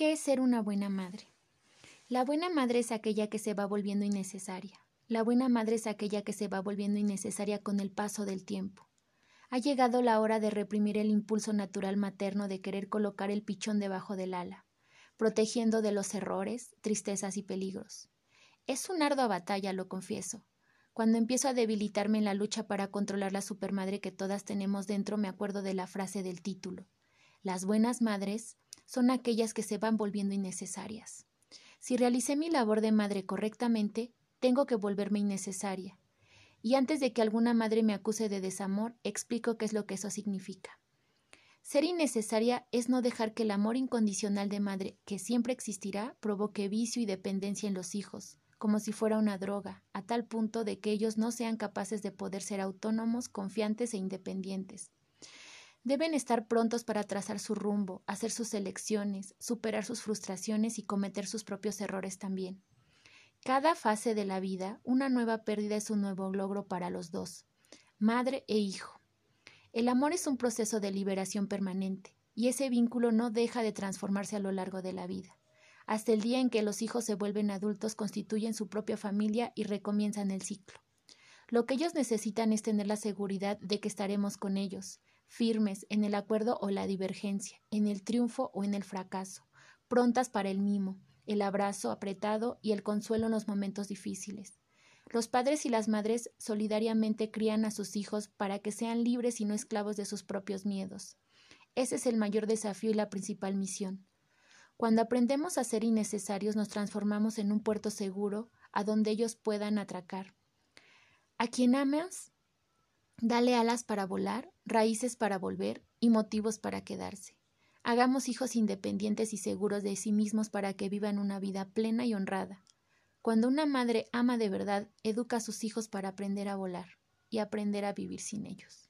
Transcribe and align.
¿Qué 0.00 0.12
es 0.12 0.20
ser 0.20 0.40
una 0.40 0.62
buena 0.62 0.88
madre? 0.88 1.28
La 2.08 2.24
buena 2.24 2.48
madre 2.48 2.78
es 2.78 2.90
aquella 2.90 3.26
que 3.26 3.38
se 3.38 3.52
va 3.52 3.66
volviendo 3.66 4.06
innecesaria. 4.06 4.80
La 5.08 5.22
buena 5.22 5.50
madre 5.50 5.74
es 5.74 5.86
aquella 5.86 6.22
que 6.22 6.32
se 6.32 6.48
va 6.48 6.60
volviendo 6.60 6.98
innecesaria 6.98 7.58
con 7.58 7.80
el 7.80 7.90
paso 7.90 8.24
del 8.24 8.46
tiempo. 8.46 8.88
Ha 9.50 9.58
llegado 9.58 10.00
la 10.00 10.18
hora 10.22 10.40
de 10.40 10.48
reprimir 10.48 10.96
el 10.96 11.10
impulso 11.10 11.52
natural 11.52 11.98
materno 11.98 12.48
de 12.48 12.62
querer 12.62 12.88
colocar 12.88 13.30
el 13.30 13.42
pichón 13.42 13.78
debajo 13.78 14.16
del 14.16 14.32
ala, 14.32 14.64
protegiendo 15.18 15.82
de 15.82 15.92
los 15.92 16.14
errores, 16.14 16.74
tristezas 16.80 17.36
y 17.36 17.42
peligros. 17.42 18.08
Es 18.66 18.88
una 18.88 19.04
ardua 19.04 19.26
batalla, 19.26 19.74
lo 19.74 19.86
confieso. 19.86 20.46
Cuando 20.94 21.18
empiezo 21.18 21.46
a 21.46 21.52
debilitarme 21.52 22.16
en 22.16 22.24
la 22.24 22.32
lucha 22.32 22.66
para 22.66 22.90
controlar 22.90 23.32
la 23.32 23.42
supermadre 23.42 24.00
que 24.00 24.12
todas 24.12 24.44
tenemos 24.44 24.86
dentro, 24.86 25.18
me 25.18 25.28
acuerdo 25.28 25.60
de 25.60 25.74
la 25.74 25.86
frase 25.86 26.22
del 26.22 26.40
título. 26.40 26.86
Las 27.42 27.66
buenas 27.66 28.00
madres 28.00 28.56
son 28.90 29.10
aquellas 29.10 29.54
que 29.54 29.62
se 29.62 29.78
van 29.78 29.96
volviendo 29.96 30.34
innecesarias. 30.34 31.24
Si 31.78 31.96
realicé 31.96 32.34
mi 32.34 32.50
labor 32.50 32.80
de 32.80 32.90
madre 32.90 33.24
correctamente, 33.24 34.12
tengo 34.40 34.66
que 34.66 34.74
volverme 34.74 35.20
innecesaria. 35.20 35.96
Y 36.60 36.74
antes 36.74 36.98
de 36.98 37.12
que 37.12 37.22
alguna 37.22 37.54
madre 37.54 37.84
me 37.84 37.94
acuse 37.94 38.28
de 38.28 38.40
desamor, 38.40 38.96
explico 39.04 39.56
qué 39.56 39.64
es 39.64 39.72
lo 39.72 39.86
que 39.86 39.94
eso 39.94 40.10
significa. 40.10 40.80
Ser 41.62 41.84
innecesaria 41.84 42.66
es 42.72 42.88
no 42.88 43.00
dejar 43.00 43.32
que 43.32 43.44
el 43.44 43.52
amor 43.52 43.76
incondicional 43.76 44.48
de 44.48 44.58
madre, 44.58 44.98
que 45.04 45.20
siempre 45.20 45.52
existirá, 45.52 46.16
provoque 46.18 46.68
vicio 46.68 47.00
y 47.00 47.06
dependencia 47.06 47.68
en 47.68 47.74
los 47.74 47.94
hijos, 47.94 48.38
como 48.58 48.80
si 48.80 48.90
fuera 48.90 49.18
una 49.18 49.38
droga, 49.38 49.84
a 49.92 50.02
tal 50.02 50.24
punto 50.24 50.64
de 50.64 50.80
que 50.80 50.90
ellos 50.90 51.16
no 51.16 51.30
sean 51.30 51.56
capaces 51.56 52.02
de 52.02 52.10
poder 52.10 52.42
ser 52.42 52.60
autónomos, 52.60 53.28
confiantes 53.28 53.94
e 53.94 53.98
independientes. 53.98 54.90
Deben 55.82 56.12
estar 56.12 56.46
prontos 56.46 56.84
para 56.84 57.04
trazar 57.04 57.38
su 57.38 57.54
rumbo, 57.54 58.02
hacer 58.06 58.30
sus 58.30 58.52
elecciones, 58.52 59.34
superar 59.38 59.84
sus 59.84 60.02
frustraciones 60.02 60.78
y 60.78 60.82
cometer 60.82 61.26
sus 61.26 61.42
propios 61.42 61.80
errores 61.80 62.18
también. 62.18 62.62
Cada 63.42 63.74
fase 63.74 64.14
de 64.14 64.26
la 64.26 64.40
vida, 64.40 64.80
una 64.84 65.08
nueva 65.08 65.44
pérdida 65.44 65.76
es 65.76 65.88
un 65.88 66.02
nuevo 66.02 66.30
logro 66.30 66.66
para 66.66 66.90
los 66.90 67.10
dos, 67.10 67.46
madre 67.98 68.44
e 68.46 68.58
hijo. 68.58 69.00
El 69.72 69.88
amor 69.88 70.12
es 70.12 70.26
un 70.26 70.36
proceso 70.36 70.80
de 70.80 70.90
liberación 70.90 71.46
permanente, 71.46 72.14
y 72.34 72.48
ese 72.48 72.68
vínculo 72.68 73.12
no 73.12 73.30
deja 73.30 73.62
de 73.62 73.72
transformarse 73.72 74.36
a 74.36 74.40
lo 74.40 74.52
largo 74.52 74.82
de 74.82 74.92
la 74.92 75.06
vida. 75.06 75.38
Hasta 75.86 76.12
el 76.12 76.20
día 76.20 76.40
en 76.40 76.50
que 76.50 76.62
los 76.62 76.82
hijos 76.82 77.06
se 77.06 77.14
vuelven 77.14 77.50
adultos, 77.50 77.94
constituyen 77.94 78.52
su 78.52 78.68
propia 78.68 78.98
familia 78.98 79.52
y 79.54 79.64
recomienzan 79.64 80.30
el 80.30 80.42
ciclo. 80.42 80.78
Lo 81.48 81.64
que 81.64 81.74
ellos 81.74 81.94
necesitan 81.94 82.52
es 82.52 82.62
tener 82.62 82.86
la 82.86 82.96
seguridad 82.96 83.58
de 83.60 83.80
que 83.80 83.88
estaremos 83.88 84.36
con 84.36 84.56
ellos, 84.58 85.00
firmes 85.30 85.86
en 85.90 86.02
el 86.02 86.16
acuerdo 86.16 86.58
o 86.60 86.70
la 86.70 86.88
divergencia, 86.88 87.62
en 87.70 87.86
el 87.86 88.02
triunfo 88.02 88.50
o 88.52 88.64
en 88.64 88.74
el 88.74 88.82
fracaso, 88.82 89.46
prontas 89.86 90.28
para 90.28 90.50
el 90.50 90.58
mimo, 90.58 91.00
el 91.24 91.40
abrazo 91.40 91.92
apretado 91.92 92.58
y 92.62 92.72
el 92.72 92.82
consuelo 92.82 93.26
en 93.26 93.32
los 93.32 93.46
momentos 93.46 93.86
difíciles. 93.86 94.58
Los 95.06 95.28
padres 95.28 95.64
y 95.66 95.68
las 95.68 95.86
madres 95.86 96.32
solidariamente 96.38 97.30
crían 97.30 97.64
a 97.64 97.70
sus 97.70 97.94
hijos 97.94 98.26
para 98.26 98.58
que 98.58 98.72
sean 98.72 99.04
libres 99.04 99.40
y 99.40 99.44
no 99.44 99.54
esclavos 99.54 99.96
de 99.96 100.04
sus 100.04 100.24
propios 100.24 100.66
miedos. 100.66 101.16
Ese 101.76 101.94
es 101.94 102.06
el 102.06 102.16
mayor 102.16 102.48
desafío 102.48 102.90
y 102.90 102.94
la 102.94 103.08
principal 103.08 103.54
misión. 103.54 104.08
Cuando 104.76 105.00
aprendemos 105.00 105.58
a 105.58 105.64
ser 105.64 105.84
innecesarios 105.84 106.56
nos 106.56 106.68
transformamos 106.68 107.38
en 107.38 107.52
un 107.52 107.60
puerto 107.60 107.90
seguro 107.90 108.50
a 108.72 108.82
donde 108.82 109.12
ellos 109.12 109.36
puedan 109.36 109.78
atracar. 109.78 110.34
A 111.38 111.46
quien 111.46 111.76
amas 111.76 112.32
Dale 113.22 113.54
alas 113.54 113.84
para 113.84 114.06
volar, 114.06 114.50
raíces 114.64 115.14
para 115.14 115.38
volver 115.38 115.84
y 116.00 116.08
motivos 116.08 116.58
para 116.58 116.84
quedarse. 116.84 117.36
Hagamos 117.82 118.28
hijos 118.30 118.56
independientes 118.56 119.34
y 119.34 119.36
seguros 119.36 119.82
de 119.82 119.96
sí 119.96 120.12
mismos 120.12 120.48
para 120.48 120.72
que 120.72 120.88
vivan 120.88 121.18
una 121.18 121.38
vida 121.38 121.68
plena 121.68 122.06
y 122.06 122.14
honrada. 122.14 122.64
Cuando 123.20 123.48
una 123.48 123.66
madre 123.66 124.06
ama 124.12 124.38
de 124.38 124.48
verdad, 124.48 124.88
educa 125.02 125.36
a 125.36 125.40
sus 125.40 125.64
hijos 125.64 125.88
para 125.88 126.08
aprender 126.08 126.48
a 126.48 126.56
volar 126.56 126.98
y 127.28 127.38
aprender 127.38 127.84
a 127.84 127.92
vivir 127.92 128.20
sin 128.20 128.46
ellos. 128.46 128.89